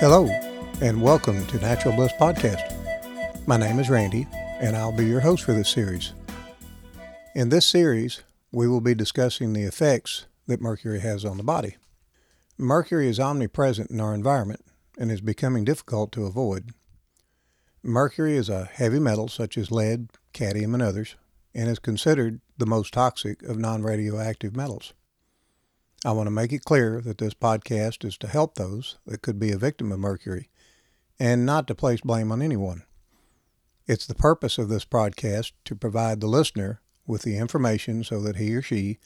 Hello, 0.00 0.24
and 0.80 1.02
welcome 1.02 1.46
to 1.48 1.58
Natural 1.58 1.94
Bliss 1.94 2.12
Podcast. 2.18 2.72
My 3.46 3.58
name 3.58 3.78
is 3.78 3.90
Randy, 3.90 4.26
and 4.58 4.74
I'll 4.74 4.96
be 4.96 5.04
your 5.04 5.20
host 5.20 5.44
for 5.44 5.52
this 5.52 5.68
series. 5.68 6.14
In 7.34 7.50
this 7.50 7.66
series, 7.66 8.22
we 8.50 8.66
will 8.66 8.80
be 8.80 8.94
discussing 8.94 9.52
the 9.52 9.64
effects 9.64 10.24
that 10.46 10.62
mercury 10.62 11.00
has 11.00 11.22
on 11.26 11.36
the 11.36 11.42
body. 11.42 11.76
Mercury 12.56 13.08
is 13.08 13.20
omnipresent 13.20 13.90
in 13.90 14.00
our 14.00 14.14
environment 14.14 14.64
and 14.96 15.12
is 15.12 15.20
becoming 15.20 15.66
difficult 15.66 16.12
to 16.12 16.24
avoid. 16.24 16.70
Mercury 17.82 18.38
is 18.38 18.48
a 18.48 18.70
heavy 18.72 19.00
metal 19.00 19.28
such 19.28 19.58
as 19.58 19.70
lead, 19.70 20.08
cadmium, 20.32 20.72
and 20.72 20.82
others, 20.82 21.16
and 21.54 21.68
is 21.68 21.78
considered 21.78 22.40
the 22.56 22.64
most 22.64 22.94
toxic 22.94 23.42
of 23.42 23.58
non 23.58 23.82
radioactive 23.82 24.56
metals. 24.56 24.94
I 26.02 26.12
want 26.12 26.28
to 26.28 26.30
make 26.30 26.50
it 26.50 26.64
clear 26.64 27.02
that 27.02 27.18
this 27.18 27.34
podcast 27.34 28.06
is 28.06 28.16
to 28.18 28.26
help 28.26 28.54
those 28.54 28.96
that 29.06 29.20
could 29.20 29.38
be 29.38 29.52
a 29.52 29.58
victim 29.58 29.92
of 29.92 29.98
mercury 29.98 30.48
and 31.18 31.44
not 31.44 31.66
to 31.66 31.74
place 31.74 32.00
blame 32.00 32.32
on 32.32 32.40
anyone. 32.40 32.84
It's 33.86 34.06
the 34.06 34.14
purpose 34.14 34.56
of 34.56 34.70
this 34.70 34.86
podcast 34.86 35.52
to 35.66 35.74
provide 35.74 36.20
the 36.20 36.26
listener 36.26 36.80
with 37.06 37.20
the 37.20 37.36
information 37.36 38.02
so 38.02 38.18
that 38.22 38.36
he 38.36 38.54
or 38.54 38.62
she 38.62 38.98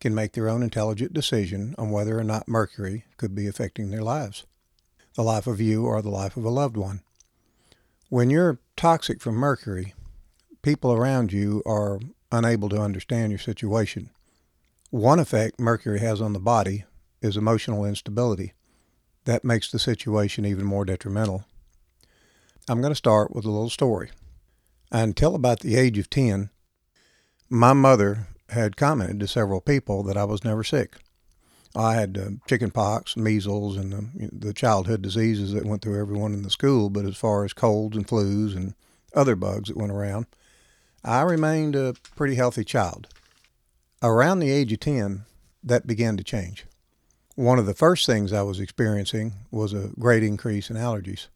can 0.00 0.12
make 0.12 0.32
their 0.32 0.48
own 0.48 0.64
intelligent 0.64 1.12
decision 1.12 1.76
on 1.78 1.90
whether 1.90 2.18
or 2.18 2.24
not 2.24 2.48
mercury 2.48 3.04
could 3.16 3.32
be 3.32 3.46
affecting 3.46 3.90
their 3.90 4.02
lives, 4.02 4.44
the 5.14 5.22
life 5.22 5.46
of 5.46 5.60
you 5.60 5.86
or 5.86 6.02
the 6.02 6.10
life 6.10 6.36
of 6.36 6.44
a 6.44 6.50
loved 6.50 6.76
one. 6.76 7.02
When 8.08 8.28
you're 8.28 8.58
toxic 8.76 9.20
from 9.20 9.36
mercury, 9.36 9.94
people 10.62 10.92
around 10.92 11.32
you 11.32 11.62
are 11.64 12.00
unable 12.32 12.68
to 12.70 12.80
understand 12.80 13.30
your 13.30 13.38
situation. 13.38 14.10
One 14.90 15.20
effect 15.20 15.60
mercury 15.60 16.00
has 16.00 16.20
on 16.20 16.32
the 16.32 16.40
body 16.40 16.84
is 17.22 17.36
emotional 17.36 17.84
instability. 17.84 18.54
That 19.24 19.44
makes 19.44 19.70
the 19.70 19.78
situation 19.78 20.44
even 20.44 20.64
more 20.64 20.84
detrimental. 20.84 21.44
I'm 22.68 22.80
going 22.80 22.90
to 22.90 22.96
start 22.96 23.32
with 23.32 23.44
a 23.44 23.50
little 23.50 23.70
story. 23.70 24.10
Until 24.90 25.36
about 25.36 25.60
the 25.60 25.76
age 25.76 25.96
of 25.96 26.10
10, 26.10 26.50
my 27.48 27.72
mother 27.72 28.26
had 28.48 28.76
commented 28.76 29.20
to 29.20 29.28
several 29.28 29.60
people 29.60 30.02
that 30.02 30.16
I 30.16 30.24
was 30.24 30.42
never 30.42 30.64
sick. 30.64 30.96
I 31.76 31.94
had 31.94 32.18
uh, 32.18 32.30
chicken 32.48 32.72
pox, 32.72 33.16
measles, 33.16 33.76
and 33.76 33.92
the, 33.92 34.30
the 34.32 34.52
childhood 34.52 35.02
diseases 35.02 35.52
that 35.52 35.66
went 35.66 35.82
through 35.82 36.00
everyone 36.00 36.34
in 36.34 36.42
the 36.42 36.50
school. 36.50 36.90
But 36.90 37.04
as 37.04 37.16
far 37.16 37.44
as 37.44 37.52
colds 37.52 37.96
and 37.96 38.08
flus 38.08 38.56
and 38.56 38.74
other 39.14 39.36
bugs 39.36 39.68
that 39.68 39.76
went 39.76 39.92
around, 39.92 40.26
I 41.04 41.22
remained 41.22 41.76
a 41.76 41.94
pretty 42.16 42.34
healthy 42.34 42.64
child. 42.64 43.06
Around 44.02 44.38
the 44.38 44.50
age 44.50 44.72
of 44.72 44.80
10, 44.80 45.26
that 45.62 45.86
began 45.86 46.16
to 46.16 46.24
change. 46.24 46.64
One 47.34 47.58
of 47.58 47.66
the 47.66 47.74
first 47.74 48.06
things 48.06 48.32
I 48.32 48.40
was 48.40 48.58
experiencing 48.58 49.34
was 49.50 49.74
a 49.74 49.90
great 49.98 50.22
increase 50.22 50.70
in 50.70 50.76
allergies. 50.76 51.26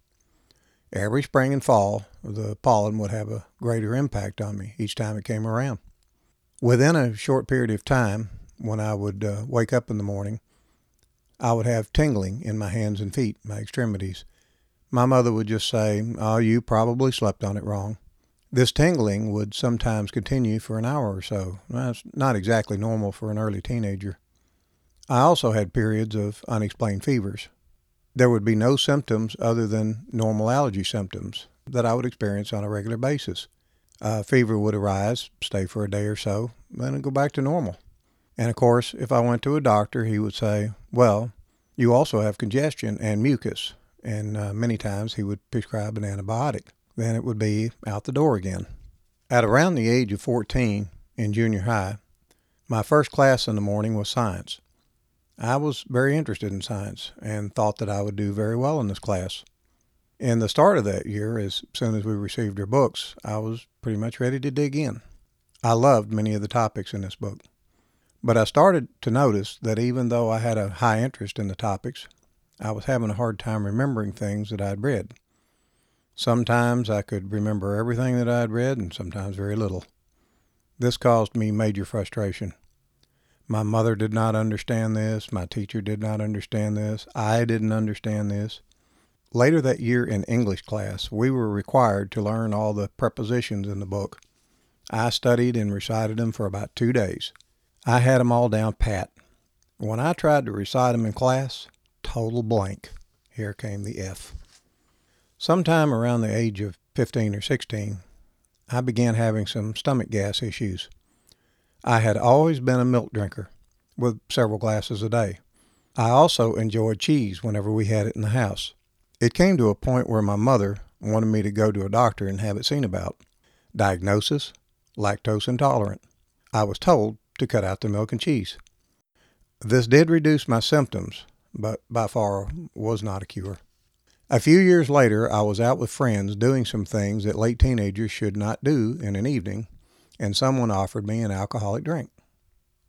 Every 0.91 1.23
spring 1.23 1.53
and 1.53 1.63
fall, 1.63 2.07
the 2.23 2.57
pollen 2.57 2.97
would 2.99 3.11
have 3.11 3.31
a 3.31 3.45
greater 3.61 3.95
impact 3.95 4.41
on 4.41 4.57
me 4.57 4.75
each 4.79 4.95
time 4.95 5.19
it 5.19 5.27
came 5.27 5.47
around. 5.47 5.79
Within 6.63 6.97
a 6.97 7.15
short 7.15 7.49
period 7.49 7.71
of 7.71 7.85
time, 7.85 8.31
when 8.57 8.81
I 8.81 8.95
would 8.95 9.23
uh, 9.25 9.45
wake 9.47 9.75
up 9.75 9.91
in 9.91 9.99
the 9.99 10.03
morning, 10.03 10.41
I 11.39 11.53
would 11.53 11.67
have 11.67 11.93
tingling 11.93 12.41
in 12.41 12.57
my 12.57 12.71
hands 12.71 12.99
and 12.99 13.15
feet, 13.15 13.37
my 13.45 13.59
extremities. 13.59 14.25
My 14.91 15.05
mother 15.05 15.33
would 15.33 15.49
just 15.49 15.69
say, 15.69 16.03
Oh, 16.19 16.39
you 16.39 16.63
probably 16.63 17.13
slept 17.13 17.45
on 17.45 17.59
it 17.59 17.65
wrong. 17.65 17.99
This 18.55 18.71
tingling 18.71 19.33
would 19.33 19.53
sometimes 19.53 20.13
continue 20.13 20.61
for 20.61 20.79
an 20.79 20.85
hour 20.85 21.13
or 21.13 21.23
so. 21.23 21.59
That's 21.69 22.05
not 22.15 22.37
exactly 22.37 22.77
normal 22.77 23.11
for 23.11 23.33
an 23.33 23.37
early 23.37 23.61
teenager. 23.61 24.21
I 25.09 25.23
also 25.23 25.51
had 25.51 25.73
periods 25.73 26.15
of 26.15 26.45
unexplained 26.47 27.03
fevers. 27.03 27.49
There 28.15 28.31
would 28.31 28.45
be 28.45 28.55
no 28.55 28.77
symptoms 28.77 29.35
other 29.41 29.67
than 29.67 30.07
normal 30.13 30.53
allergy 30.53 30.85
symptoms 30.85 31.49
that 31.69 31.85
I 31.85 31.95
would 31.95 32.07
experience 32.07 32.53
on 32.53 32.63
a 32.63 32.69
regular 32.69 32.97
basis. 32.97 33.49
A 34.01 34.23
fever 34.23 34.57
would 34.57 34.77
arise, 34.77 35.31
stay 35.43 35.67
for 35.67 35.83
a 35.83 35.91
day 35.91 36.05
or 36.05 36.15
so, 36.15 36.53
then 36.71 37.01
go 37.01 37.11
back 37.11 37.33
to 37.33 37.43
normal. 37.43 37.77
And 38.39 38.51
of 38.51 38.55
course, 38.55 38.95
if 38.95 39.11
I 39.11 39.19
went 39.19 39.43
to 39.43 39.57
a 39.57 39.61
doctor, 39.61 40.05
he 40.05 40.21
would 40.21 40.35
say, 40.35 40.71
Well, 40.93 41.33
you 41.75 41.93
also 41.93 42.21
have 42.21 42.39
congestion 42.39 42.99
and 43.01 43.21
mucus. 43.21 43.75
And 44.05 44.37
uh, 44.37 44.55
many 44.55 44.79
times 44.79 45.15
he 45.15 45.25
would 45.25 45.41
prescribe 45.51 45.99
an 45.99 46.05
antibiotic 46.05 46.69
then 46.97 47.17
it 47.17 47.25
would 47.25 47.39
be 47.39 47.71
out 47.87 48.05
the 48.05 48.13
door 48.13 48.37
again. 48.37 48.67
At 49.31 49.45
around 49.45 49.75
the 49.75 49.89
age 49.89 50.13
of 50.13 50.21
14 50.21 50.89
in 51.17 51.33
junior 51.33 51.63
high, 51.63 51.99
my 52.69 52.83
first 52.83 53.11
class 53.11 53.49
in 53.49 53.57
the 53.57 53.61
morning 53.61 53.95
was 53.95 54.09
science. 54.09 54.61
I 55.39 55.57
was 55.57 55.85
very 55.89 56.17
interested 56.17 56.53
in 56.53 56.63
science 56.63 57.13
and 57.21 57.55
thought 57.55 57.79
that 57.79 57.89
I 57.89 58.03
would 58.03 58.17
do 58.17 58.33
very 58.33 58.57
well 58.57 58.81
in 58.81 58.89
this 58.89 59.01
class. 59.01 59.45
In 60.21 60.39
the 60.39 60.49
start 60.49 60.79
of 60.79 60.85
that 60.85 61.07
year, 61.07 61.39
as 61.39 61.65
soon 61.75 61.95
as 61.97 62.05
we 62.05 62.13
received 62.15 62.59
our 62.61 62.67
books, 62.67 63.17
I 63.25 63.39
was 63.39 63.67
pretty 63.83 63.99
much 63.99 64.21
ready 64.21 64.39
to 64.39 64.51
dig 64.51 64.77
in. 64.77 65.03
I 65.63 65.73
loved 65.73 66.13
many 66.13 66.35
of 66.35 66.43
the 66.43 66.49
topics 66.49 66.95
in 66.95 67.01
this 67.01 67.17
book. 67.17 67.41
But 68.23 68.37
I 68.37 68.45
started 68.45 68.89
to 69.03 69.11
notice 69.11 69.59
that 69.61 69.79
even 69.79 70.09
though 70.09 70.31
I 70.31 70.39
had 70.39 70.57
a 70.57 70.69
high 70.69 71.01
interest 71.01 71.39
in 71.39 71.49
the 71.49 71.55
topics, 71.55 72.07
I 72.61 72.71
was 72.71 72.85
having 72.85 73.11
a 73.11 73.15
hard 73.15 73.39
time 73.39 73.67
remembering 73.67 74.13
things 74.13 74.51
that 74.51 74.61
I'd 74.61 74.83
read. 74.83 75.15
Sometimes 76.17 76.89
I 76.89 77.03
could 77.03 77.33
remember 77.33 77.75
everything 77.75 78.17
that 78.19 78.29
I 78.29 78.41
had 78.41 78.53
read, 78.53 78.79
and 78.79 78.93
sometimes 78.93 79.37
very 79.37 79.57
little. 79.57 79.85
This 80.79 80.97
caused 80.97 81.37
me 81.37 81.51
major 81.51 81.85
frustration. 81.85 82.55
My 83.49 83.63
mother 83.63 83.95
did 83.95 84.15
not 84.15 84.35
understand 84.35 84.97
this. 84.97 85.33
My 85.33 85.47
teacher 85.47 85.83
did 85.83 86.01
not 86.01 86.21
understand 86.21 86.77
this. 86.77 87.07
I 87.15 87.45
didn't 87.45 87.73
understand 87.73 88.31
this. 88.31 88.61
Later 89.33 89.61
that 89.61 89.81
year 89.81 90.05
in 90.05 90.25
English 90.25 90.63
class, 90.63 91.11
we 91.11 91.31
were 91.31 91.51
required 91.51 92.13
to 92.13 92.23
learn 92.23 92.55
all 92.55 92.73
the 92.73 92.89
prepositions 92.97 93.67
in 93.67 93.81
the 93.81 93.87
book. 93.87 94.21
I 94.91 95.11
studied 95.11 95.57
and 95.57 95.75
recited 95.75 96.19
them 96.19 96.31
for 96.31 96.47
about 96.47 96.77
two 96.77 96.93
days. 96.93 97.33
I 97.85 97.99
had 97.99 98.21
them 98.21 98.31
all 98.31 98.49
down 98.49 98.75
pat. 98.75 99.11
When 99.79 99.99
I 99.99 100.13
tried 100.13 100.47
to 100.47 100.53
recite 100.53 100.93
them 100.93 101.05
in 101.05 101.13
class, 101.13 101.67
total 102.03 102.45
blank. 102.45 102.91
Here 103.29 103.53
came 103.53 103.83
the 103.83 103.99
F. 103.99 104.35
Sometime 105.45 105.93
around 105.93 106.23
the 106.23 106.35
age 106.35 106.63
of 106.63 106.79
15 106.95 107.35
or 107.35 107.43
16, 107.43 107.99
I 108.71 108.81
began 108.81 109.15
having 109.15 109.47
some 109.47 109.77
stomach 109.77 110.09
gas 110.09 110.43
issues. 110.43 110.89
I 111.85 111.99
had 111.99 112.17
always 112.17 112.61
been 112.61 112.81
a 112.81 112.85
milk 112.87 113.13
drinker, 113.13 113.51
with 113.95 114.21
several 114.31 114.57
glasses 114.57 115.03
a 115.03 115.11
day. 115.11 115.41
I 115.99 116.09
also 116.09 116.55
enjoyed 116.55 116.99
cheese 116.99 117.43
whenever 117.43 117.71
we 117.71 117.85
had 117.85 118.07
it 118.07 118.17
in 118.17 118.23
the 118.23 118.31
house. 118.31 118.73
It 119.21 119.35
came 119.35 119.59
to 119.59 119.69
a 119.69 119.75
point 119.75 120.09
where 120.09 120.23
my 120.23 120.37
mother 120.37 120.79
wanted 120.99 121.27
me 121.27 121.43
to 121.43 121.53
go 121.53 121.71
to 121.71 121.85
a 121.85 121.91
doctor 121.91 122.27
and 122.27 122.41
have 122.41 122.57
it 122.57 122.65
seen 122.65 122.83
about. 122.83 123.19
Diagnosis 123.77 124.55
lactose 124.97 125.47
intolerant. 125.47 126.01
I 126.55 126.65
was 126.65 126.79
told 126.79 127.19
to 127.39 127.47
cut 127.47 127.65
out 127.65 127.83
the 127.83 127.91
milk 127.91 128.13
and 128.13 128.21
cheese. 128.21 128.57
This 129.61 129.87
did 129.87 130.09
reduce 130.09 130.49
my 130.49 130.61
symptoms, 130.61 131.27
but 131.53 131.83
by 131.91 132.07
far 132.07 132.49
was 132.75 133.03
not 133.03 133.23
a 133.23 133.27
cure. 133.27 133.59
A 134.31 134.41
few 134.41 134.59
years 134.59 134.89
later, 134.89 135.31
I 135.31 135.43
was 135.43 135.61
out 135.61 135.79
with 135.79 135.91
friends 135.91 136.35
doing 136.35 136.65
some 136.65 136.87
things 136.87 137.25
that 137.25 137.39
late 137.39 137.59
teenagers 137.59 138.11
should 138.11 138.39
not 138.39 138.65
do 138.65 138.99
in 139.03 139.17
an 139.17 139.27
evening, 139.27 139.69
and 140.19 140.35
someone 140.35 140.71
offered 140.71 141.07
me 141.07 141.21
an 141.21 141.31
alcoholic 141.31 141.85
drink. 141.85 142.11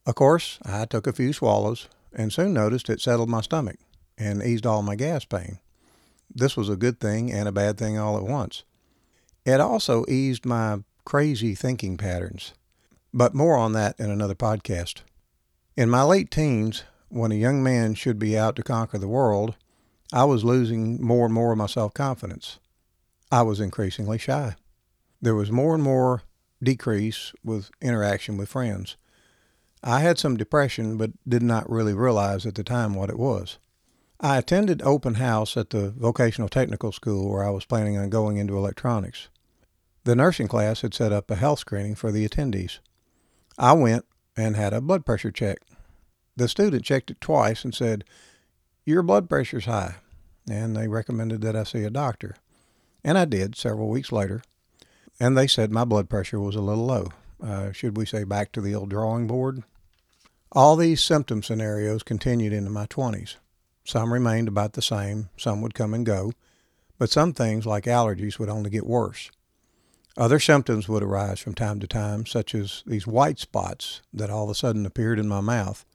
Of 0.06 0.16
course, 0.16 0.59
I 0.63 0.85
took 0.85 1.07
a 1.07 1.13
few 1.13 1.34
swallows 1.34 1.90
and 2.13 2.31
soon 2.31 2.53
noticed 2.53 2.90
it 2.90 3.01
settled 3.01 3.29
my 3.29 3.41
stomach 3.41 3.78
and 4.18 4.41
eased 4.41 4.66
all 4.66 4.81
my 4.81 4.96
gas 4.96 5.25
pain. 5.25 5.59
This 6.34 6.56
was 6.56 6.69
a 6.69 6.78
good 6.78 7.01
thing 7.01 7.34
and 7.34 7.50
a 7.50 7.52
bad 7.52 7.78
thing 7.78 7.97
all 7.97 8.16
at 8.17 8.23
once. 8.23 8.63
It 9.46 9.59
also 9.59 10.06
eased 10.07 10.46
my 10.46 10.79
crazy 11.03 11.53
thinking 11.53 11.97
patterns, 11.97 12.53
but 13.14 13.35
more 13.35 13.58
on 13.58 13.73
that 13.73 13.99
in 13.99 14.09
another 14.09 14.35
podcast. 14.35 15.02
In 15.76 15.90
my 15.90 16.03
late 16.03 16.31
teens, 16.31 16.84
when 17.09 17.34
a 17.34 17.35
young 17.35 17.61
man 17.61 17.93
should 17.93 18.20
be 18.20 18.38
out 18.38 18.55
to 18.55 18.64
conquer 18.64 18.97
the 18.97 19.08
world, 19.08 19.55
I 20.13 20.23
was 20.25 20.43
losing 20.43 21.03
more 21.03 21.25
and 21.25 21.34
more 21.34 21.52
of 21.52 21.57
my 21.57 21.67
self 21.67 21.93
confidence. 21.93 22.59
I 23.31 23.41
was 23.41 23.59
increasingly 23.59 24.17
shy. 24.17 24.55
There 25.22 25.35
was 25.35 25.52
more 25.52 25.73
and 25.73 25.84
more 25.84 26.22
decrease 26.61 27.34
with 27.43 27.72
interaction 27.81 28.37
with 28.37 28.49
friends. 28.49 28.97
I 29.84 29.99
had 29.99 30.17
some 30.17 30.37
depression, 30.37 30.97
but 30.97 31.11
did 31.28 31.43
not 31.43 31.69
really 31.69 31.93
realize 31.93 32.46
at 32.46 32.55
the 32.55 32.63
time 32.63 32.96
what 32.96 33.09
it 33.09 33.19
was. 33.19 33.59
I 34.19 34.37
attended 34.37 34.81
open 34.81 35.16
house 35.16 35.57
at 35.57 35.72
the 35.72 35.91
vocational 35.91 36.49
technical 36.49 36.91
school 36.91 37.29
where 37.29 37.43
I 37.43 37.49
was 37.49 37.66
planning 37.66 37.97
on 37.97 38.09
going 38.09 38.37
into 38.37 38.57
electronics. 38.57 39.29
The 40.05 40.16
nursing 40.16 40.47
class 40.47 40.81
had 40.81 40.93
set 40.93 41.11
up 41.11 41.29
a 41.29 41.35
health 41.35 41.59
screening 41.59 41.96
for 41.96 42.11
the 42.11 42.28
attendees. 42.28 42.79
I 43.57 43.73
went 43.73 44.05
and 44.37 44.55
had 44.55 44.73
a 44.73 44.81
blood 44.81 45.05
pressure 45.05 45.31
check. 45.31 45.59
The 46.35 46.47
student 46.47 46.84
checked 46.84 47.11
it 47.11 47.22
twice 47.22 47.63
and 47.63 47.73
said, 47.73 48.05
your 48.85 49.03
blood 49.03 49.29
pressure's 49.29 49.66
high. 49.66 49.96
And 50.49 50.76
they 50.76 50.87
recommended 50.87 51.41
that 51.41 51.55
I 51.55 51.64
see 51.64 51.84
a 51.84 51.90
doctor. 51.90 52.35
And 53.03 53.17
I 53.17 53.26
did 53.26 53.55
several 53.55 53.90
weeks 53.90 54.11
later. 54.11 54.41
And 55.20 55.37
they 55.37 55.47
said 55.47 55.72
my 55.72 55.85
blood 55.85 56.09
pressure 56.09 56.40
was 56.40 56.55
a 56.55 56.61
little 56.61 56.85
low. 56.85 57.08
Uh, 57.43 57.72
should 57.72 57.97
we 57.97 58.05
say 58.05 58.23
back 58.23 58.52
to 58.52 58.61
the 58.61 58.76
old 58.76 58.90
drawing 58.90 59.28
board? 59.28 59.64
All 60.52 60.76
these 60.76 61.03
symptom 61.03 61.43
scenarios 61.43 62.03
continued 62.03 62.53
into 62.53 62.70
my 62.70 62.85
20s. 62.85 63.35
Some 63.84 64.14
remained 64.14 64.47
about 64.47 64.73
the 64.73 64.82
same, 64.82 65.29
some 65.38 65.61
would 65.61 65.73
come 65.73 65.93
and 65.93 66.05
go, 66.05 66.31
but 66.97 67.09
some 67.09 67.34
things, 67.34 67.66
like 67.66 67.84
allergies, 67.84 68.40
would 68.40 68.49
only 68.49 68.70
get 68.70 68.85
worse. 68.85 69.29
Other 70.17 70.40
symptoms 70.40 70.88
would 70.88 71.03
arise 71.03 71.40
from 71.40 71.55
time 71.55 71.79
to 71.81 71.88
time, 71.88 72.26
such 72.26 72.55
as 72.55 72.84
these 72.88 73.05
white 73.05 73.38
spots 73.38 74.02
that 74.14 74.29
all 74.29 74.46
of 74.46 74.49
a 74.49 74.55
sudden 74.55 74.85
appeared 74.85 75.20
in 75.20 75.28
my 75.28 75.41
mouth. 75.41 75.85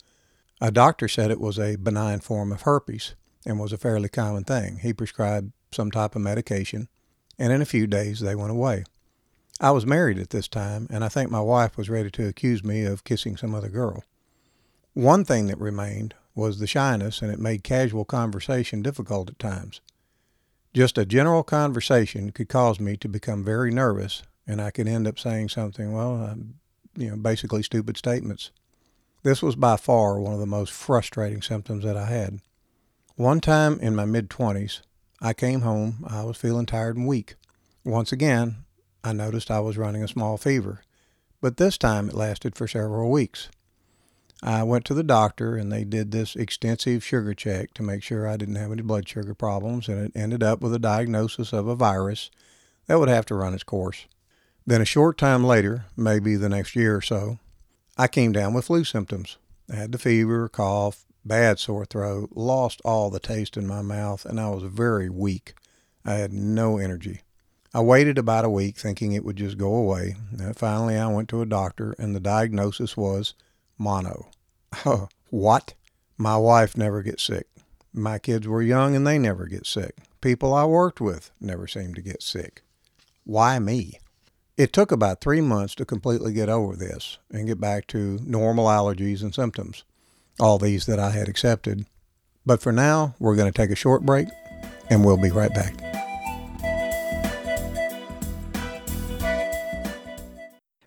A 0.63 0.71
doctor 0.71 1.09
said 1.09 1.31
it 1.31 1.41
was 1.41 1.59
a 1.59 1.77
benign 1.77 2.21
form 2.21 2.53
of 2.53 2.63
herpes 2.63 3.15
and 3.47 3.59
was 3.59 3.73
a 3.73 3.79
fairly 3.79 4.11
common 4.11 4.45
thing. 4.45 4.81
He 4.83 4.93
prescribed 4.93 5.53
some 5.73 5.91
type 5.91 6.15
of 6.15 6.23
medication, 6.23 6.89
and 7.39 7.53
in 7.53 7.63
a 7.63 7.67
few 7.67 7.87
days 7.87 8.21
they 8.21 8.35
went 8.35 8.51
away. 8.51 8.85
I 9.59 9.71
was 9.71 9.87
married 9.87 10.19
at 10.19 10.31
this 10.31 10.49
time, 10.49 10.87
and 10.91 11.03
I 11.03 11.09
think 11.09 11.31
my 11.31 11.41
wife 11.41 11.77
was 11.79 11.89
ready 11.89 12.11
to 12.11 12.29
accuse 12.29 12.63
me 12.63 12.85
of 12.85 13.05
kissing 13.05 13.37
some 13.37 13.55
other 13.55 13.69
girl. 13.69 14.05
One 14.93 15.25
thing 15.25 15.47
that 15.47 15.59
remained 15.59 16.15
was 16.35 16.59
the 16.59 16.67
shyness, 16.67 17.23
and 17.23 17.33
it 17.33 17.39
made 17.39 17.65
casual 17.65 18.05
conversation 18.05 18.83
difficult 18.83 19.31
at 19.31 19.39
times. 19.39 19.81
Just 20.75 20.99
a 20.99 21.07
general 21.07 21.43
conversation 21.43 22.33
could 22.33 22.49
cause 22.49 22.79
me 22.79 22.97
to 22.99 23.09
become 23.09 23.45
very 23.45 23.71
nervous, 23.71 24.23
and 24.47 24.61
I 24.61 24.71
could 24.71 24.89
end 24.89 25.07
up 25.09 25.19
saying 25.19 25.49
something, 25.49 25.93
well, 25.93 26.23
uh, 26.23 26.35
you 26.97 27.11
know, 27.11 27.17
basically 27.17 27.63
stupid 27.63 27.97
statements. 27.97 28.51
This 29.23 29.43
was 29.43 29.55
by 29.55 29.77
far 29.77 30.19
one 30.19 30.33
of 30.33 30.41
the 30.41 30.47
most 30.47 30.73
frustrating 30.73 31.43
symptoms 31.43 31.85
that 31.85 31.97
I 31.97 32.07
had. 32.07 32.41
One 33.17 33.41
time 33.41 33.79
in 33.81 33.95
my 33.95 34.07
mid 34.07 34.31
20s, 34.31 34.81
I 35.21 35.35
came 35.35 35.61
home. 35.61 36.07
I 36.09 36.25
was 36.25 36.39
feeling 36.39 36.65
tired 36.65 36.97
and 36.97 37.07
weak. 37.07 37.35
Once 37.85 38.13
again, 38.13 38.65
I 39.05 39.13
noticed 39.13 39.51
I 39.51 39.61
was 39.61 39.77
running 39.77 40.03
a 40.03 40.09
small 40.09 40.39
fever, 40.39 40.81
but 41.43 41.59
this 41.59 41.77
time 41.77 42.09
it 42.09 42.15
lasted 42.15 42.55
for 42.55 42.67
several 42.67 43.11
weeks. 43.11 43.51
I 44.43 44.63
went 44.63 44.87
to 44.87 44.95
the 44.95 45.03
doctor 45.03 45.55
and 45.55 45.71
they 45.71 45.85
did 45.85 46.13
this 46.13 46.35
extensive 46.35 47.05
sugar 47.05 47.35
check 47.35 47.75
to 47.75 47.83
make 47.83 48.03
sure 48.03 48.27
I 48.27 48.39
didn't 48.39 48.55
have 48.55 48.73
any 48.73 48.81
blood 48.81 49.07
sugar 49.07 49.35
problems, 49.35 49.87
and 49.87 50.03
it 50.03 50.13
ended 50.15 50.43
up 50.43 50.63
with 50.63 50.73
a 50.73 50.79
diagnosis 50.79 51.53
of 51.53 51.67
a 51.67 51.77
virus 51.77 52.31
that 52.87 52.99
would 52.99 53.11
have 53.11 53.27
to 53.27 53.35
run 53.35 53.53
its 53.53 53.65
course. 53.65 54.07
Then, 54.67 54.81
a 54.81 54.87
short 54.87 55.19
time 55.19 55.45
later, 55.45 55.85
maybe 55.95 56.37
the 56.37 56.49
next 56.49 56.75
year 56.75 56.97
or 56.97 57.03
so, 57.03 57.39
I 58.01 58.09
came 58.09 58.33
down 58.33 58.55
with 58.55 58.65
flu 58.65 58.85
symptoms. 58.85 59.37
I 59.71 59.77
had 59.77 59.93
the 59.93 59.99
fever, 59.99 60.49
cough, 60.49 61.05
bad 61.23 61.59
sore 61.59 61.85
throat, 61.85 62.31
lost 62.35 62.81
all 62.83 63.11
the 63.11 63.21
taste 63.21 63.59
in 63.59 63.67
my 63.67 63.83
mouth, 63.83 64.25
and 64.25 64.41
I 64.41 64.49
was 64.49 64.63
very 64.63 65.11
weak. 65.11 65.53
I 66.03 66.15
had 66.15 66.33
no 66.33 66.79
energy. 66.79 67.21
I 67.75 67.83
waited 67.83 68.17
about 68.17 68.47
a 68.47 68.49
week 68.49 68.79
thinking 68.79 69.13
it 69.13 69.23
would 69.23 69.37
just 69.37 69.59
go 69.59 69.75
away. 69.75 70.17
And 70.33 70.57
finally, 70.57 70.97
I 70.97 71.09
went 71.09 71.29
to 71.29 71.43
a 71.43 71.47
doctor, 71.47 71.95
and 71.99 72.17
the 72.17 72.21
diagnosis 72.21 72.97
was 72.97 73.35
mono. 73.77 74.31
Oh, 74.87 75.11
what? 75.29 75.75
My 76.17 76.39
wife 76.39 76.79
never 76.79 77.03
gets 77.03 77.23
sick. 77.23 77.49
My 77.93 78.19
kids 78.19 78.49
were 78.49 78.63
young 78.63 78.97
and 78.97 79.07
they 79.07 79.19
never 79.19 79.45
get 79.45 79.67
sick. 79.67 79.95
People 80.23 80.55
I 80.55 80.65
worked 80.65 81.03
with 81.03 81.33
never 81.39 81.67
seemed 81.67 81.97
to 81.97 82.03
get 82.03 82.23
sick. 82.23 82.63
Why 83.25 83.59
me? 83.59 83.99
It 84.61 84.75
took 84.75 84.93
about 84.93 85.23
three 85.23 85.41
months 85.41 85.75
to 85.77 85.87
completely 85.87 86.35
get 86.35 86.51
over 86.51 86.77
this 86.77 87.17
and 87.33 87.47
get 87.47 87.59
back 87.59 87.87
to 87.87 88.21
normal 88.27 88.67
allergies 88.67 89.23
and 89.23 89.35
symptoms, 89.35 89.85
all 90.39 90.59
these 90.59 90.85
that 90.85 90.99
I 90.99 91.13
had 91.13 91.31
accepted. 91.31 91.87
But 92.45 92.61
for 92.61 92.71
now, 92.71 93.15
we're 93.19 93.37
going 93.37 93.51
to 93.51 93.57
take 93.57 93.71
a 93.71 93.75
short 93.75 94.03
break 94.03 94.29
and 94.91 95.03
we'll 95.03 95.17
be 95.17 95.31
right 95.31 95.51
back. 95.55 95.73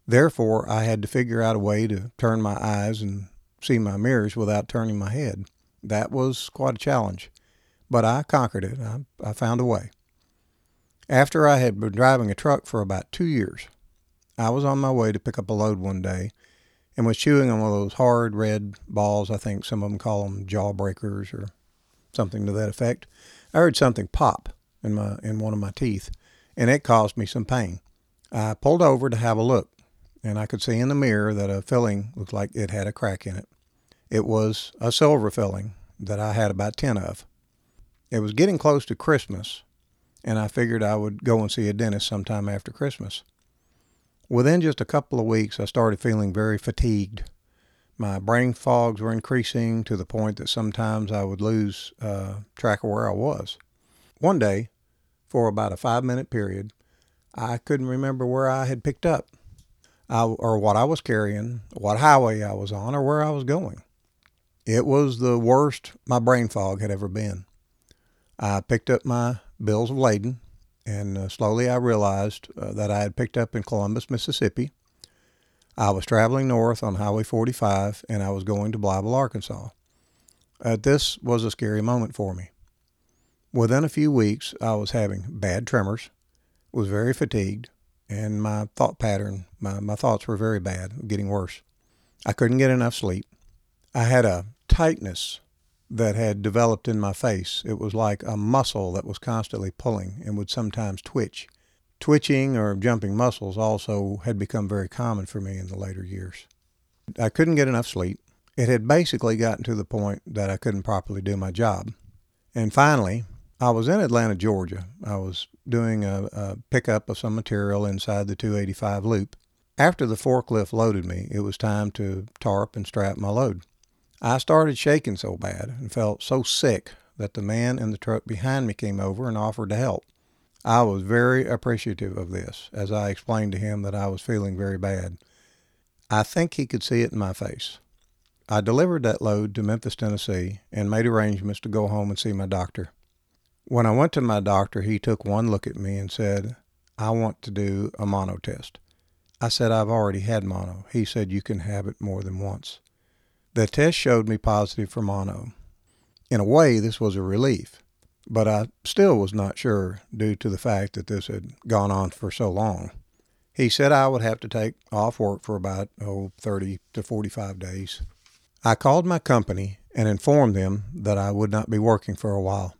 Therefore, 0.06 0.68
I 0.68 0.84
had 0.84 1.02
to 1.02 1.08
figure 1.08 1.40
out 1.40 1.56
a 1.56 1.60
way 1.60 1.86
to 1.86 2.10
turn 2.18 2.42
my 2.42 2.56
eyes 2.60 3.00
and 3.00 3.28
see 3.62 3.78
my 3.78 3.96
mirrors 3.96 4.36
without 4.36 4.68
turning 4.68 4.98
my 4.98 5.10
head. 5.10 5.44
That 5.82 6.10
was 6.10 6.48
quite 6.50 6.74
a 6.74 6.78
challenge, 6.78 7.30
but 7.90 8.04
I 8.04 8.22
conquered 8.22 8.64
it. 8.64 8.78
I, 8.80 9.00
I 9.22 9.32
found 9.32 9.60
a 9.60 9.64
way. 9.64 9.90
After 11.08 11.46
I 11.46 11.58
had 11.58 11.78
been 11.78 11.92
driving 11.92 12.30
a 12.30 12.34
truck 12.34 12.66
for 12.66 12.80
about 12.80 13.12
two 13.12 13.26
years, 13.26 13.68
I 14.38 14.48
was 14.50 14.64
on 14.64 14.78
my 14.78 14.90
way 14.90 15.12
to 15.12 15.20
pick 15.20 15.38
up 15.38 15.50
a 15.50 15.52
load 15.52 15.78
one 15.78 16.00
day 16.00 16.30
and 16.96 17.06
was 17.06 17.18
chewing 17.18 17.50
on 17.50 17.60
one 17.60 17.72
of 17.72 17.78
those 17.78 17.94
hard 17.94 18.34
red 18.34 18.74
balls. 18.88 19.30
I 19.30 19.36
think 19.36 19.64
some 19.64 19.82
of 19.82 19.90
them 19.90 19.98
call 19.98 20.24
them 20.24 20.46
jawbreakers 20.46 21.34
or 21.34 21.48
something 22.12 22.46
to 22.46 22.52
that 22.52 22.70
effect. 22.70 23.06
I 23.52 23.58
heard 23.58 23.76
something 23.76 24.08
pop 24.08 24.48
in 24.82 24.94
my 24.94 25.18
in 25.22 25.38
one 25.38 25.52
of 25.52 25.58
my 25.58 25.72
teeth, 25.72 26.10
and 26.56 26.70
it 26.70 26.84
caused 26.84 27.16
me 27.16 27.26
some 27.26 27.44
pain. 27.44 27.80
I 28.32 28.54
pulled 28.54 28.82
over 28.82 29.10
to 29.10 29.16
have 29.16 29.36
a 29.36 29.42
look, 29.42 29.68
and 30.22 30.38
I 30.38 30.46
could 30.46 30.62
see 30.62 30.78
in 30.78 30.88
the 30.88 30.94
mirror 30.94 31.34
that 31.34 31.50
a 31.50 31.60
filling 31.60 32.12
looked 32.16 32.32
like 32.32 32.50
it 32.54 32.70
had 32.70 32.86
a 32.86 32.92
crack 32.92 33.26
in 33.26 33.36
it. 33.36 33.48
It 34.10 34.24
was 34.24 34.72
a 34.80 34.90
silver 34.90 35.30
filling 35.30 35.74
that 36.00 36.18
I 36.18 36.32
had 36.32 36.50
about 36.50 36.76
10 36.76 36.96
of. 36.96 37.26
It 38.10 38.20
was 38.20 38.32
getting 38.32 38.58
close 38.58 38.84
to 38.86 38.94
Christmas, 38.94 39.62
and 40.24 40.38
I 40.38 40.48
figured 40.48 40.82
I 40.82 40.96
would 40.96 41.22
go 41.22 41.40
and 41.40 41.52
see 41.52 41.68
a 41.68 41.74
dentist 41.74 42.06
sometime 42.06 42.48
after 42.48 42.72
Christmas. 42.72 43.22
Within 44.28 44.62
just 44.62 44.80
a 44.80 44.86
couple 44.86 45.20
of 45.20 45.26
weeks, 45.26 45.60
I 45.60 45.66
started 45.66 46.00
feeling 46.00 46.32
very 46.32 46.56
fatigued. 46.56 47.24
My 47.98 48.18
brain 48.18 48.54
fogs 48.54 49.00
were 49.00 49.12
increasing 49.12 49.84
to 49.84 49.96
the 49.96 50.06
point 50.06 50.38
that 50.38 50.48
sometimes 50.48 51.12
I 51.12 51.22
would 51.22 51.42
lose 51.42 51.92
uh, 52.00 52.36
track 52.56 52.82
of 52.82 52.90
where 52.90 53.08
I 53.08 53.12
was. 53.12 53.58
One 54.18 54.38
day, 54.38 54.70
for 55.28 55.46
about 55.46 55.72
a 55.72 55.76
five 55.76 56.02
minute 56.02 56.30
period, 56.30 56.72
I 57.34 57.58
couldn't 57.58 57.86
remember 57.86 58.26
where 58.26 58.48
I 58.48 58.64
had 58.64 58.82
picked 58.82 59.04
up, 59.04 59.28
I, 60.08 60.22
or 60.22 60.58
what 60.58 60.76
I 60.76 60.84
was 60.84 61.00
carrying, 61.00 61.60
what 61.74 61.98
highway 61.98 62.42
I 62.42 62.54
was 62.54 62.72
on, 62.72 62.94
or 62.94 63.02
where 63.02 63.22
I 63.22 63.30
was 63.30 63.44
going. 63.44 63.82
It 64.64 64.86
was 64.86 65.18
the 65.18 65.38
worst 65.38 65.92
my 66.06 66.18
brain 66.18 66.48
fog 66.48 66.80
had 66.80 66.90
ever 66.90 67.08
been. 67.08 67.44
I 68.38 68.60
picked 68.62 68.88
up 68.88 69.04
my 69.04 69.40
bills 69.62 69.90
of 69.90 69.98
lading, 69.98 70.40
and 70.86 71.16
uh, 71.16 71.28
slowly 71.28 71.68
I 71.68 71.76
realized 71.76 72.48
uh, 72.56 72.72
that 72.72 72.90
I 72.90 73.00
had 73.00 73.16
picked 73.16 73.36
up 73.36 73.54
in 73.54 73.62
Columbus, 73.62 74.10
Mississippi. 74.10 74.70
I 75.76 75.90
was 75.90 76.06
traveling 76.06 76.48
north 76.48 76.82
on 76.82 76.96
Highway 76.96 77.24
45, 77.24 78.04
and 78.08 78.22
I 78.22 78.30
was 78.30 78.44
going 78.44 78.72
to 78.72 78.78
Blytheville, 78.78 79.14
Arkansas. 79.14 79.70
Uh, 80.64 80.76
this 80.80 81.18
was 81.18 81.44
a 81.44 81.50
scary 81.50 81.82
moment 81.82 82.14
for 82.14 82.34
me. 82.34 82.50
Within 83.52 83.84
a 83.84 83.88
few 83.88 84.10
weeks, 84.10 84.54
I 84.60 84.74
was 84.74 84.92
having 84.92 85.24
bad 85.28 85.66
tremors, 85.66 86.10
was 86.72 86.88
very 86.88 87.12
fatigued, 87.12 87.70
and 88.08 88.42
my 88.42 88.68
thought 88.76 88.98
pattern, 88.98 89.46
my, 89.60 89.80
my 89.80 89.94
thoughts 89.94 90.26
were 90.26 90.36
very 90.36 90.60
bad, 90.60 91.08
getting 91.08 91.28
worse. 91.28 91.62
I 92.26 92.32
couldn't 92.32 92.58
get 92.58 92.70
enough 92.70 92.94
sleep. 92.94 93.26
I 93.94 94.04
had 94.04 94.24
a 94.24 94.46
tightness 94.68 95.40
that 95.94 96.16
had 96.16 96.42
developed 96.42 96.88
in 96.88 96.98
my 96.98 97.12
face. 97.12 97.62
It 97.64 97.78
was 97.78 97.94
like 97.94 98.24
a 98.24 98.36
muscle 98.36 98.92
that 98.94 99.04
was 99.04 99.18
constantly 99.18 99.70
pulling 99.70 100.22
and 100.24 100.36
would 100.36 100.50
sometimes 100.50 101.00
twitch. 101.00 101.46
Twitching 102.00 102.56
or 102.56 102.74
jumping 102.74 103.16
muscles 103.16 103.56
also 103.56 104.20
had 104.24 104.36
become 104.36 104.68
very 104.68 104.88
common 104.88 105.26
for 105.26 105.40
me 105.40 105.56
in 105.56 105.68
the 105.68 105.78
later 105.78 106.04
years. 106.04 106.48
I 107.16 107.28
couldn't 107.28 107.54
get 107.54 107.68
enough 107.68 107.86
sleep. 107.86 108.18
It 108.56 108.68
had 108.68 108.88
basically 108.88 109.36
gotten 109.36 109.62
to 109.64 109.76
the 109.76 109.84
point 109.84 110.22
that 110.26 110.50
I 110.50 110.56
couldn't 110.56 110.82
properly 110.82 111.22
do 111.22 111.36
my 111.36 111.52
job. 111.52 111.92
And 112.56 112.72
finally, 112.72 113.24
I 113.60 113.70
was 113.70 113.86
in 113.86 114.00
Atlanta, 114.00 114.34
Georgia. 114.34 114.86
I 115.04 115.16
was 115.16 115.46
doing 115.68 116.04
a, 116.04 116.28
a 116.32 116.56
pickup 116.70 117.08
of 117.08 117.18
some 117.18 117.36
material 117.36 117.86
inside 117.86 118.26
the 118.26 118.34
285 118.34 119.04
loop. 119.04 119.36
After 119.78 120.06
the 120.06 120.16
forklift 120.16 120.72
loaded 120.72 121.04
me, 121.04 121.28
it 121.30 121.40
was 121.40 121.56
time 121.56 121.92
to 121.92 122.26
tarp 122.40 122.74
and 122.74 122.84
strap 122.84 123.16
my 123.16 123.28
load. 123.28 123.62
I 124.22 124.38
started 124.38 124.78
shaking 124.78 125.16
so 125.16 125.36
bad 125.36 125.74
and 125.78 125.92
felt 125.92 126.22
so 126.22 126.42
sick 126.42 126.92
that 127.16 127.34
the 127.34 127.42
man 127.42 127.78
in 127.78 127.90
the 127.90 127.98
truck 127.98 128.24
behind 128.26 128.66
me 128.66 128.74
came 128.74 129.00
over 129.00 129.28
and 129.28 129.36
offered 129.36 129.70
to 129.70 129.76
help. 129.76 130.04
I 130.64 130.82
was 130.82 131.02
very 131.02 131.46
appreciative 131.46 132.16
of 132.16 132.30
this 132.30 132.70
as 132.72 132.90
I 132.90 133.10
explained 133.10 133.52
to 133.52 133.58
him 133.58 133.82
that 133.82 133.94
I 133.94 134.06
was 134.06 134.22
feeling 134.22 134.56
very 134.56 134.78
bad. 134.78 135.18
I 136.10 136.22
think 136.22 136.54
he 136.54 136.66
could 136.66 136.82
see 136.82 137.02
it 137.02 137.12
in 137.12 137.18
my 137.18 137.32
face. 137.32 137.78
I 138.48 138.60
delivered 138.60 139.02
that 139.02 139.22
load 139.22 139.54
to 139.54 139.62
Memphis, 139.62 139.96
Tennessee, 139.96 140.60
and 140.70 140.90
made 140.90 141.06
arrangements 141.06 141.60
to 141.60 141.68
go 141.68 141.88
home 141.88 142.10
and 142.10 142.18
see 142.18 142.32
my 142.32 142.46
doctor. 142.46 142.90
When 143.64 143.86
I 143.86 143.90
went 143.90 144.12
to 144.12 144.20
my 144.20 144.40
doctor, 144.40 144.82
he 144.82 144.98
took 144.98 145.24
one 145.24 145.50
look 145.50 145.66
at 145.66 145.76
me 145.76 145.96
and 145.96 146.10
said, 146.10 146.56
I 146.98 147.10
want 147.10 147.40
to 147.42 147.50
do 147.50 147.90
a 147.98 148.06
mono 148.06 148.36
test. 148.36 148.78
I 149.40 149.48
said, 149.48 149.72
I've 149.72 149.88
already 149.88 150.20
had 150.20 150.44
mono. 150.44 150.84
He 150.92 151.04
said, 151.04 151.32
You 151.32 151.42
can 151.42 151.60
have 151.60 151.86
it 151.86 152.00
more 152.00 152.22
than 152.22 152.38
once. 152.38 152.80
The 153.54 153.68
test 153.68 153.96
showed 153.96 154.28
me 154.28 154.36
positive 154.36 154.90
for 154.90 155.00
mono. 155.00 155.52
In 156.28 156.40
a 156.40 156.44
way, 156.44 156.80
this 156.80 157.00
was 157.00 157.14
a 157.14 157.22
relief, 157.22 157.80
but 158.28 158.48
I 158.48 158.66
still 158.82 159.16
was 159.16 159.32
not 159.32 159.58
sure 159.58 160.00
due 160.14 160.34
to 160.36 160.48
the 160.48 160.58
fact 160.58 160.94
that 160.94 161.06
this 161.06 161.28
had 161.28 161.52
gone 161.68 161.92
on 161.92 162.10
for 162.10 162.32
so 162.32 162.50
long. 162.50 162.90
He 163.52 163.68
said 163.68 163.92
I 163.92 164.08
would 164.08 164.22
have 164.22 164.40
to 164.40 164.48
take 164.48 164.74
off 164.90 165.20
work 165.20 165.44
for 165.44 165.54
about 165.54 165.88
oh, 166.02 166.32
30 166.40 166.80
to 166.94 167.02
45 167.04 167.60
days. 167.60 168.02
I 168.64 168.74
called 168.74 169.06
my 169.06 169.20
company 169.20 169.78
and 169.94 170.08
informed 170.08 170.56
them 170.56 170.86
that 170.92 171.16
I 171.16 171.30
would 171.30 171.52
not 171.52 171.70
be 171.70 171.78
working 171.78 172.16
for 172.16 172.32
a 172.32 172.42
while. 172.42 172.74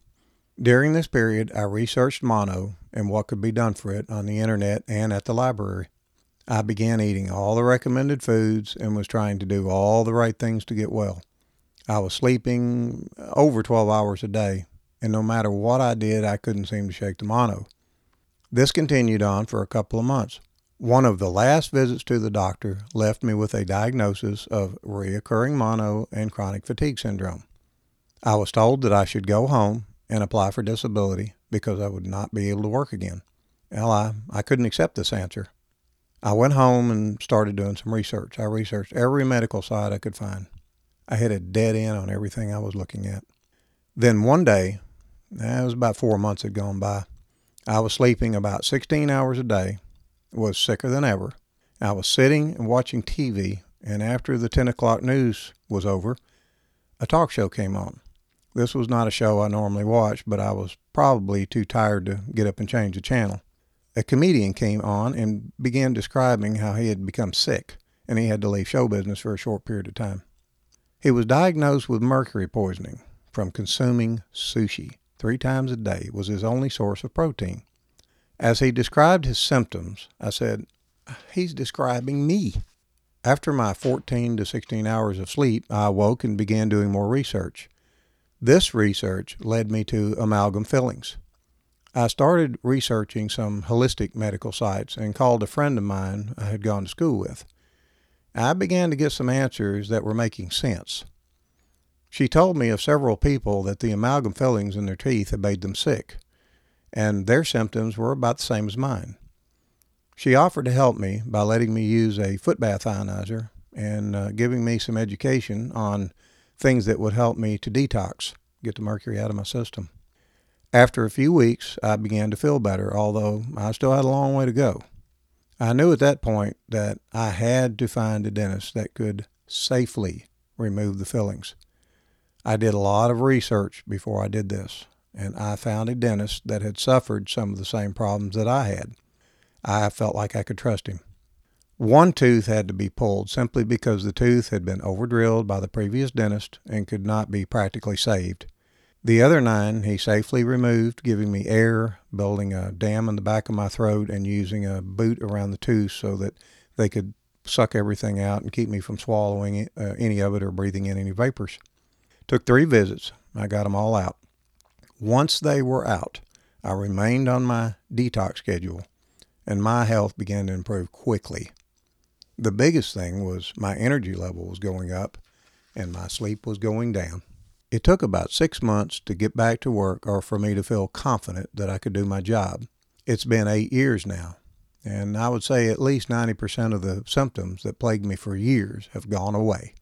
During 0.60 0.92
this 0.92 1.06
period, 1.06 1.52
I 1.54 1.62
researched 1.62 2.24
mono 2.24 2.74
and 2.92 3.08
what 3.08 3.28
could 3.28 3.40
be 3.40 3.52
done 3.52 3.74
for 3.74 3.92
it 3.92 4.10
on 4.10 4.26
the 4.26 4.40
internet 4.40 4.82
and 4.88 5.12
at 5.12 5.26
the 5.26 5.34
library. 5.34 5.86
I 6.46 6.62
began 6.62 7.00
eating 7.00 7.30
all 7.30 7.54
the 7.54 7.64
recommended 7.64 8.22
foods 8.22 8.76
and 8.76 8.94
was 8.94 9.06
trying 9.06 9.38
to 9.38 9.46
do 9.46 9.68
all 9.68 10.04
the 10.04 10.12
right 10.12 10.38
things 10.38 10.64
to 10.66 10.74
get 10.74 10.92
well. 10.92 11.22
I 11.88 11.98
was 11.98 12.12
sleeping 12.12 13.08
over 13.18 13.62
12 13.62 13.88
hours 13.88 14.22
a 14.22 14.28
day, 14.28 14.66
and 15.00 15.12
no 15.12 15.22
matter 15.22 15.50
what 15.50 15.80
I 15.80 15.94
did, 15.94 16.24
I 16.24 16.36
couldn't 16.36 16.66
seem 16.66 16.86
to 16.86 16.92
shake 16.92 17.18
the 17.18 17.24
mono. 17.24 17.66
This 18.52 18.72
continued 18.72 19.22
on 19.22 19.46
for 19.46 19.62
a 19.62 19.66
couple 19.66 19.98
of 19.98 20.04
months. 20.04 20.40
One 20.78 21.04
of 21.04 21.18
the 21.18 21.30
last 21.30 21.70
visits 21.70 22.04
to 22.04 22.18
the 22.18 22.30
doctor 22.30 22.78
left 22.92 23.22
me 23.22 23.32
with 23.32 23.54
a 23.54 23.64
diagnosis 23.64 24.46
of 24.48 24.78
reoccurring 24.84 25.52
mono 25.52 26.08
and 26.12 26.30
chronic 26.30 26.66
fatigue 26.66 26.98
syndrome. 26.98 27.44
I 28.22 28.34
was 28.36 28.52
told 28.52 28.82
that 28.82 28.92
I 28.92 29.04
should 29.04 29.26
go 29.26 29.46
home 29.46 29.86
and 30.10 30.22
apply 30.22 30.50
for 30.50 30.62
disability 30.62 31.34
because 31.50 31.80
I 31.80 31.88
would 31.88 32.06
not 32.06 32.34
be 32.34 32.50
able 32.50 32.62
to 32.62 32.68
work 32.68 32.92
again. 32.92 33.22
Well, 33.70 33.90
I, 33.90 34.12
I 34.30 34.42
couldn't 34.42 34.66
accept 34.66 34.94
this 34.94 35.12
answer. 35.12 35.48
I 36.24 36.32
went 36.32 36.54
home 36.54 36.90
and 36.90 37.22
started 37.22 37.54
doing 37.54 37.76
some 37.76 37.92
research. 37.92 38.38
I 38.38 38.44
researched 38.44 38.94
every 38.94 39.24
medical 39.26 39.60
site 39.60 39.92
I 39.92 39.98
could 39.98 40.16
find. 40.16 40.46
I 41.06 41.16
hit 41.16 41.30
a 41.30 41.38
dead 41.38 41.76
end 41.76 41.98
on 41.98 42.08
everything 42.08 42.52
I 42.52 42.60
was 42.60 42.74
looking 42.74 43.06
at. 43.06 43.24
Then 43.94 44.22
one 44.22 44.42
day, 44.42 44.78
it 45.30 45.64
was 45.64 45.74
about 45.74 45.98
four 45.98 46.18
months 46.18 46.40
had 46.40 46.54
gone 46.54 46.80
by, 46.80 47.04
I 47.66 47.80
was 47.80 47.92
sleeping 47.92 48.34
about 48.34 48.64
16 48.64 49.10
hours 49.10 49.38
a 49.38 49.42
day, 49.42 49.78
was 50.32 50.56
sicker 50.56 50.88
than 50.88 51.04
ever. 51.04 51.34
I 51.78 51.92
was 51.92 52.08
sitting 52.08 52.54
and 52.54 52.66
watching 52.66 53.02
TV, 53.02 53.60
and 53.82 54.02
after 54.02 54.38
the 54.38 54.48
10 54.48 54.66
o'clock 54.66 55.02
news 55.02 55.52
was 55.68 55.84
over, 55.84 56.16
a 57.00 57.06
talk 57.06 57.32
show 57.32 57.50
came 57.50 57.76
on. 57.76 58.00
This 58.54 58.74
was 58.74 58.88
not 58.88 59.08
a 59.08 59.10
show 59.10 59.42
I 59.42 59.48
normally 59.48 59.84
watch, 59.84 60.24
but 60.26 60.40
I 60.40 60.52
was 60.52 60.78
probably 60.94 61.44
too 61.44 61.66
tired 61.66 62.06
to 62.06 62.20
get 62.34 62.46
up 62.46 62.60
and 62.60 62.68
change 62.68 62.94
the 62.94 63.02
channel 63.02 63.42
a 63.96 64.02
comedian 64.02 64.54
came 64.54 64.80
on 64.80 65.14
and 65.14 65.52
began 65.60 65.92
describing 65.92 66.56
how 66.56 66.74
he 66.74 66.88
had 66.88 67.06
become 67.06 67.32
sick 67.32 67.76
and 68.08 68.18
he 68.18 68.26
had 68.26 68.40
to 68.42 68.48
leave 68.48 68.68
show 68.68 68.88
business 68.88 69.20
for 69.20 69.34
a 69.34 69.38
short 69.38 69.64
period 69.64 69.88
of 69.88 69.94
time. 69.94 70.22
He 71.00 71.10
was 71.10 71.26
diagnosed 71.26 71.88
with 71.88 72.02
mercury 72.02 72.48
poisoning 72.48 73.00
from 73.30 73.50
consuming 73.50 74.22
sushi 74.32 74.96
three 75.18 75.38
times 75.38 75.72
a 75.72 75.76
day 75.76 76.08
was 76.12 76.26
his 76.26 76.44
only 76.44 76.68
source 76.68 77.04
of 77.04 77.14
protein. 77.14 77.62
As 78.38 78.60
he 78.60 78.72
described 78.72 79.24
his 79.24 79.38
symptoms, 79.38 80.08
I 80.20 80.30
said, 80.30 80.66
He's 81.32 81.54
describing 81.54 82.26
me. 82.26 82.54
After 83.24 83.52
my 83.52 83.74
14 83.74 84.36
to 84.36 84.44
16 84.44 84.86
hours 84.86 85.18
of 85.18 85.30
sleep, 85.30 85.64
I 85.70 85.86
awoke 85.86 86.24
and 86.24 86.36
began 86.36 86.68
doing 86.68 86.90
more 86.90 87.08
research. 87.08 87.70
This 88.40 88.74
research 88.74 89.36
led 89.40 89.70
me 89.70 89.84
to 89.84 90.14
amalgam 90.18 90.64
fillings. 90.64 91.16
I 91.96 92.08
started 92.08 92.58
researching 92.64 93.28
some 93.28 93.62
holistic 93.62 94.16
medical 94.16 94.50
sites 94.50 94.96
and 94.96 95.14
called 95.14 95.44
a 95.44 95.46
friend 95.46 95.78
of 95.78 95.84
mine 95.84 96.34
I 96.36 96.46
had 96.46 96.64
gone 96.64 96.84
to 96.84 96.90
school 96.90 97.20
with. 97.20 97.44
I 98.34 98.52
began 98.52 98.90
to 98.90 98.96
get 98.96 99.12
some 99.12 99.28
answers 99.28 99.90
that 99.90 100.02
were 100.02 100.12
making 100.12 100.50
sense. 100.50 101.04
She 102.10 102.26
told 102.26 102.56
me 102.56 102.68
of 102.68 102.82
several 102.82 103.16
people 103.16 103.62
that 103.62 103.78
the 103.78 103.92
amalgam 103.92 104.32
fillings 104.32 104.74
in 104.74 104.86
their 104.86 104.96
teeth 104.96 105.30
had 105.30 105.40
made 105.40 105.60
them 105.60 105.76
sick, 105.76 106.16
and 106.92 107.28
their 107.28 107.44
symptoms 107.44 107.96
were 107.96 108.10
about 108.10 108.38
the 108.38 108.44
same 108.44 108.66
as 108.66 108.76
mine. 108.76 109.16
She 110.16 110.34
offered 110.34 110.64
to 110.64 110.72
help 110.72 110.96
me 110.96 111.22
by 111.24 111.42
letting 111.42 111.72
me 111.72 111.84
use 111.84 112.18
a 112.18 112.38
foot 112.38 112.58
bath 112.58 112.84
ionizer 112.84 113.50
and 113.72 114.16
uh, 114.16 114.32
giving 114.32 114.64
me 114.64 114.80
some 114.80 114.96
education 114.96 115.70
on 115.72 116.12
things 116.56 116.86
that 116.86 116.98
would 116.98 117.12
help 117.12 117.36
me 117.36 117.56
to 117.58 117.70
detox, 117.70 118.34
get 118.64 118.74
the 118.74 118.82
mercury 118.82 119.18
out 119.18 119.30
of 119.30 119.36
my 119.36 119.44
system. 119.44 119.90
After 120.74 121.04
a 121.04 121.10
few 121.10 121.32
weeks, 121.32 121.78
I 121.84 121.94
began 121.94 122.32
to 122.32 122.36
feel 122.36 122.58
better, 122.58 122.96
although 122.96 123.44
I 123.56 123.70
still 123.70 123.92
had 123.92 124.04
a 124.04 124.08
long 124.08 124.34
way 124.34 124.44
to 124.44 124.52
go. 124.52 124.82
I 125.60 125.72
knew 125.72 125.92
at 125.92 126.00
that 126.00 126.20
point 126.20 126.56
that 126.68 126.98
I 127.12 127.30
had 127.30 127.78
to 127.78 127.86
find 127.86 128.26
a 128.26 128.30
dentist 128.32 128.74
that 128.74 128.92
could 128.92 129.28
safely 129.46 130.26
remove 130.58 130.98
the 130.98 131.04
fillings. 131.04 131.54
I 132.44 132.56
did 132.56 132.74
a 132.74 132.78
lot 132.78 133.12
of 133.12 133.20
research 133.20 133.84
before 133.88 134.24
I 134.24 134.26
did 134.26 134.48
this, 134.48 134.86
and 135.14 135.36
I 135.36 135.54
found 135.54 135.90
a 135.90 135.94
dentist 135.94 136.48
that 136.48 136.62
had 136.62 136.76
suffered 136.76 137.28
some 137.28 137.52
of 137.52 137.58
the 137.58 137.64
same 137.64 137.94
problems 137.94 138.34
that 138.34 138.48
I 138.48 138.64
had. 138.64 138.96
I 139.64 139.90
felt 139.90 140.16
like 140.16 140.34
I 140.34 140.42
could 140.42 140.58
trust 140.58 140.88
him. 140.88 140.98
One 141.76 142.12
tooth 142.12 142.46
had 142.46 142.66
to 142.66 142.74
be 142.74 142.90
pulled 142.90 143.30
simply 143.30 143.62
because 143.62 144.02
the 144.02 144.12
tooth 144.12 144.48
had 144.48 144.64
been 144.64 144.82
overdrilled 144.82 145.46
by 145.46 145.60
the 145.60 145.68
previous 145.68 146.10
dentist 146.10 146.58
and 146.68 146.88
could 146.88 147.06
not 147.06 147.30
be 147.30 147.44
practically 147.46 147.96
saved. 147.96 148.46
The 149.04 149.20
other 149.20 149.42
nine 149.42 149.82
he 149.82 149.98
safely 149.98 150.44
removed, 150.44 151.02
giving 151.02 151.30
me 151.30 151.46
air, 151.46 151.98
building 152.14 152.54
a 152.54 152.72
dam 152.72 153.06
in 153.08 153.16
the 153.16 153.22
back 153.22 153.50
of 153.50 153.54
my 153.54 153.68
throat, 153.68 154.08
and 154.08 154.26
using 154.26 154.64
a 154.64 154.80
boot 154.80 155.18
around 155.20 155.50
the 155.50 155.58
tooth 155.58 155.92
so 155.92 156.16
that 156.16 156.34
they 156.76 156.88
could 156.88 157.12
suck 157.44 157.74
everything 157.74 158.18
out 158.18 158.40
and 158.40 158.50
keep 158.50 158.68
me 158.68 158.80
from 158.80 158.98
swallowing 158.98 159.56
it, 159.56 159.72
uh, 159.76 159.92
any 159.98 160.20
of 160.20 160.34
it 160.34 160.42
or 160.42 160.50
breathing 160.50 160.86
in 160.86 160.96
any 160.96 161.10
vapors. 161.10 161.58
Took 162.26 162.46
three 162.46 162.64
visits. 162.64 163.12
I 163.34 163.46
got 163.46 163.64
them 163.64 163.74
all 163.74 163.94
out. 163.94 164.16
Once 164.98 165.38
they 165.38 165.60
were 165.60 165.86
out, 165.86 166.20
I 166.62 166.72
remained 166.72 167.28
on 167.28 167.44
my 167.44 167.74
detox 167.92 168.38
schedule 168.38 168.86
and 169.46 169.62
my 169.62 169.84
health 169.84 170.16
began 170.16 170.46
to 170.46 170.54
improve 170.54 170.90
quickly. 170.92 171.50
The 172.38 172.52
biggest 172.52 172.94
thing 172.94 173.24
was 173.24 173.52
my 173.56 173.76
energy 173.76 174.14
level 174.14 174.46
was 174.46 174.58
going 174.58 174.90
up 174.90 175.18
and 175.76 175.92
my 175.92 176.08
sleep 176.08 176.46
was 176.46 176.56
going 176.56 176.92
down. 176.92 177.22
It 177.74 177.82
took 177.82 178.04
about 178.04 178.30
six 178.30 178.62
months 178.62 179.00
to 179.00 179.16
get 179.16 179.36
back 179.36 179.58
to 179.62 179.70
work 179.72 180.06
or 180.06 180.22
for 180.22 180.38
me 180.38 180.54
to 180.54 180.62
feel 180.62 180.86
confident 180.86 181.50
that 181.52 181.68
I 181.68 181.78
could 181.78 181.92
do 181.92 182.04
my 182.04 182.20
job. 182.20 182.66
It's 183.04 183.24
been 183.24 183.48
eight 183.48 183.72
years 183.72 184.06
now, 184.06 184.36
and 184.84 185.18
I 185.18 185.28
would 185.28 185.42
say 185.42 185.66
at 185.66 185.82
least 185.82 186.08
90% 186.08 186.72
of 186.72 186.82
the 186.82 187.02
symptoms 187.04 187.64
that 187.64 187.80
plagued 187.80 188.06
me 188.06 188.14
for 188.14 188.36
years 188.36 188.88
have 188.92 189.10
gone 189.10 189.34
away. 189.34 189.74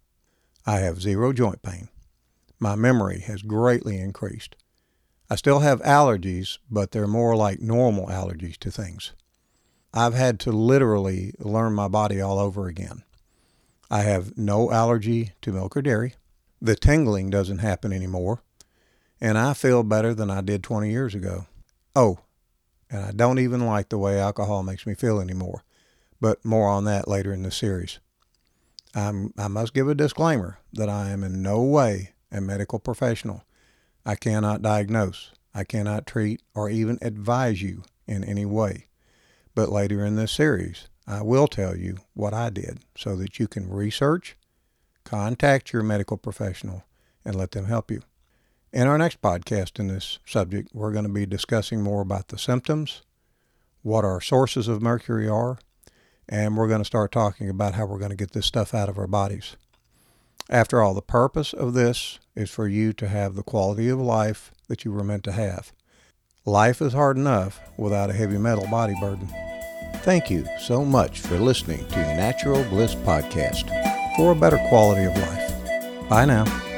I 0.65 0.79
have 0.79 1.03
zero 1.03 1.35
joint 1.35 1.61
pain. 1.61 1.91
My 2.59 2.77
memory 2.77 3.21
has 3.27 3.43
greatly 3.43 3.99
increased. 3.99 4.57
I 5.29 5.35
still 5.37 5.59
have 5.59 5.83
allergies, 5.83 6.57
but 6.71 6.93
they're 6.93 7.07
more 7.07 7.37
like 7.37 7.61
normal 7.61 8.07
allergies 8.07 8.57
to 8.61 8.71
things. 8.71 9.13
I've 9.93 10.15
had 10.15 10.41
to 10.41 10.51
literally 10.51 11.35
learn 11.39 11.75
my 11.75 11.89
body 11.89 12.23
all 12.23 12.39
over 12.39 12.69
again. 12.69 13.03
I 13.91 14.01
have 14.01 14.39
no 14.39 14.73
allergy 14.73 15.33
to 15.43 15.53
milk 15.53 15.77
or 15.77 15.83
dairy. 15.83 16.15
The 16.64 16.76
tingling 16.76 17.28
doesn't 17.28 17.59
happen 17.59 17.92
anymore, 17.92 18.40
and 19.21 19.37
I 19.37 19.52
feel 19.52 19.83
better 19.83 20.14
than 20.14 20.31
I 20.31 20.42
did 20.42 20.62
20 20.62 20.92
years 20.92 21.12
ago. 21.12 21.47
Oh, 21.97 22.21
and 22.88 23.04
I 23.04 23.11
don't 23.11 23.40
even 23.40 23.66
like 23.66 23.88
the 23.88 23.99
way 23.99 24.21
alcohol 24.21 24.62
makes 24.62 24.87
me 24.87 24.95
feel 24.95 25.21
anymore, 25.21 25.64
but 26.21 26.45
more 26.45 26.69
on 26.69 26.85
that 26.85 27.09
later 27.09 27.33
in 27.33 27.42
the 27.42 27.50
series. 27.50 27.99
I'm, 28.95 29.35
I 29.37 29.49
must 29.49 29.75
give 29.75 29.88
a 29.88 29.95
disclaimer 29.97 30.61
that 30.73 30.88
I 30.88 31.11
am 31.11 31.25
in 31.25 31.42
no 31.42 31.61
way 31.64 32.12
a 32.31 32.40
medical 32.40 32.78
professional. 32.78 33.42
I 34.07 34.14
cannot 34.14 34.62
diagnose, 34.62 35.33
I 35.52 35.64
cannot 35.64 36.07
treat, 36.07 36.42
or 36.54 36.71
even 36.71 36.97
advise 37.02 37.61
you 37.61 37.83
in 38.07 38.23
any 38.23 38.45
way. 38.45 38.87
But 39.57 39.73
later 39.73 40.07
in 40.07 40.14
this 40.14 40.31
series, 40.31 40.87
I 41.09 41.23
will 41.23 41.49
tell 41.49 41.76
you 41.76 41.97
what 42.14 42.33
I 42.33 42.50
did 42.50 42.85
so 42.97 43.16
that 43.16 43.40
you 43.40 43.49
can 43.49 43.69
research 43.69 44.37
contact 45.12 45.75
your 45.75 45.83
medical 45.83 46.16
professional 46.16 46.85
and 47.23 47.35
let 47.35 47.50
them 47.50 47.66
help 47.66 47.90
you. 47.90 48.02
In 48.73 48.87
our 48.87 48.97
next 48.97 49.21
podcast 49.21 49.78
in 49.78 49.88
this 49.88 50.19
subject, 50.25 50.71
we're 50.73 50.92
going 50.92 51.04
to 51.04 51.12
be 51.12 51.26
discussing 51.26 51.83
more 51.83 52.00
about 52.00 52.28
the 52.28 52.38
symptoms, 52.38 53.02
what 53.83 54.07
our 54.07 54.23
sources 54.23 54.69
of 54.69 54.81
mercury 54.81 55.28
are, 55.28 55.59
and 56.26 56.57
we're 56.57 56.69
going 56.69 56.81
to 56.81 56.87
start 56.87 57.12
talking 57.12 57.50
about 57.50 57.75
how 57.75 57.85
we're 57.85 57.99
going 57.99 58.11
to 58.11 58.16
get 58.16 58.33
this 58.33 58.47
stuff 58.47 58.73
out 58.73 58.88
of 58.88 58.97
our 58.97 59.07
bodies. 59.07 59.57
After 60.49 60.81
all, 60.81 60.95
the 60.95 61.02
purpose 61.02 61.52
of 61.52 61.75
this 61.75 62.19
is 62.35 62.50
for 62.50 62.66
you 62.66 62.95
to 62.95 63.07
have 63.07 63.35
the 63.35 63.42
quality 63.42 63.90
of 63.90 64.00
life 64.00 64.50
that 64.69 64.87
you 64.87 64.92
were 64.92 65.04
meant 65.04 65.25
to 65.25 65.33
have. 65.33 65.73
Life 66.47 66.81
is 66.81 66.95
hard 66.95 67.19
enough 67.19 67.61
without 67.76 68.09
a 68.09 68.14
heavy 68.14 68.38
metal 68.38 68.66
body 68.71 68.95
burden. 68.99 69.28
Thank 69.97 70.31
you 70.31 70.47
so 70.59 70.87
much 70.87 71.21
for 71.21 71.38
listening 71.38 71.87
to 71.88 71.99
Natural 71.99 72.64
Bliss 72.64 72.95
Podcast 72.95 73.82
for 74.23 74.31
a 74.31 74.37
better 74.37 74.59
quality 74.69 75.05
of 75.05 75.17
life. 75.17 76.09
Bye 76.09 76.26
now. 76.26 76.72